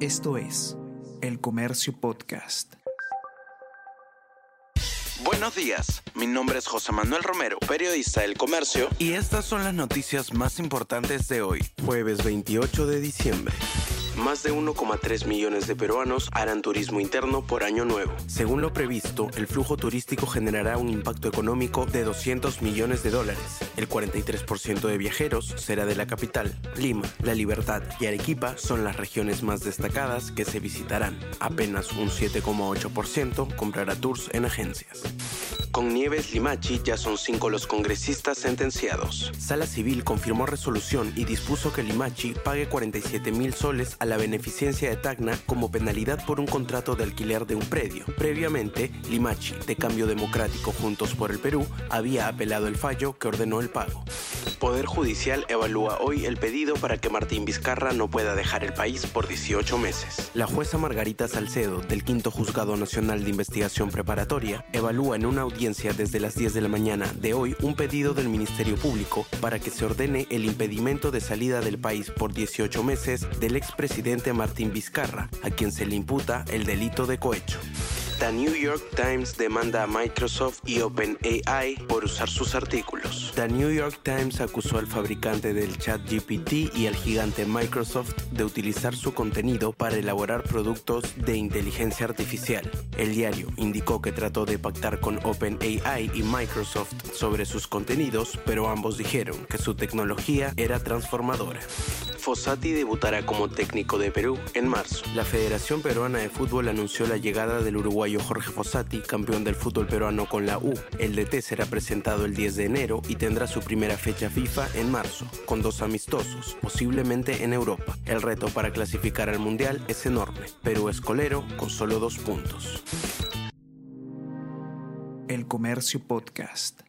[0.00, 0.76] Esto es
[1.22, 2.74] El Comercio Podcast.
[5.24, 9.72] Buenos días, mi nombre es José Manuel Romero, periodista del Comercio, y estas son las
[9.72, 13.54] noticias más importantes de hoy, jueves 28 de diciembre.
[14.16, 18.12] Más de 1,3 millones de peruanos harán turismo interno por año nuevo.
[18.26, 23.58] Según lo previsto, el flujo turístico generará un impacto económico de 200 millones de dólares.
[23.76, 26.58] El 43% de viajeros será de la capital.
[26.76, 31.18] Lima, La Libertad y Arequipa son las regiones más destacadas que se visitarán.
[31.38, 35.02] Apenas un 7,8% comprará tours en agencias.
[35.76, 39.30] Con Nieves Limachi ya son cinco los congresistas sentenciados.
[39.38, 44.88] Sala Civil confirmó resolución y dispuso que Limachi pague 47 mil soles a la beneficencia
[44.88, 48.06] de Tacna como penalidad por un contrato de alquiler de un predio.
[48.16, 53.60] Previamente, Limachi, de Cambio Democrático Juntos por el Perú, había apelado el fallo que ordenó
[53.60, 54.02] el pago.
[54.58, 59.04] Poder Judicial evalúa hoy el pedido para que Martín Vizcarra no pueda dejar el país
[59.06, 60.30] por 18 meses.
[60.32, 65.92] La jueza Margarita Salcedo, del Quinto Juzgado Nacional de Investigación Preparatoria, evalúa en una audiencia
[65.92, 69.70] desde las 10 de la mañana de hoy un pedido del Ministerio Público para que
[69.70, 75.28] se ordene el impedimento de salida del país por 18 meses del expresidente Martín Vizcarra,
[75.42, 77.58] a quien se le imputa el delito de cohecho.
[78.18, 83.32] The New York Times demanda a Microsoft y OpenAI por usar sus artículos.
[83.34, 88.44] The New York Times acusó al fabricante del chat GPT y al gigante Microsoft de
[88.44, 92.70] utilizar su contenido para elaborar productos de inteligencia artificial.
[92.96, 98.70] El diario indicó que trató de pactar con OpenAI y Microsoft sobre sus contenidos, pero
[98.70, 101.60] ambos dijeron que su tecnología era transformadora.
[102.18, 105.04] Fossati debutará como técnico de Perú en marzo.
[105.14, 109.88] La Federación Peruana de Fútbol anunció la llegada del uruguayo Jorge Fossati, campeón del fútbol
[109.88, 110.72] peruano con la U.
[110.98, 114.90] El DT será presentado el 10 de enero y tendrá su primera fecha FIFA en
[114.90, 117.96] marzo, con dos amistosos, posiblemente en Europa.
[118.06, 120.46] El reto para clasificar al Mundial es enorme.
[120.62, 122.82] Perú es colero con solo dos puntos.
[125.28, 126.85] El Comercio Podcast.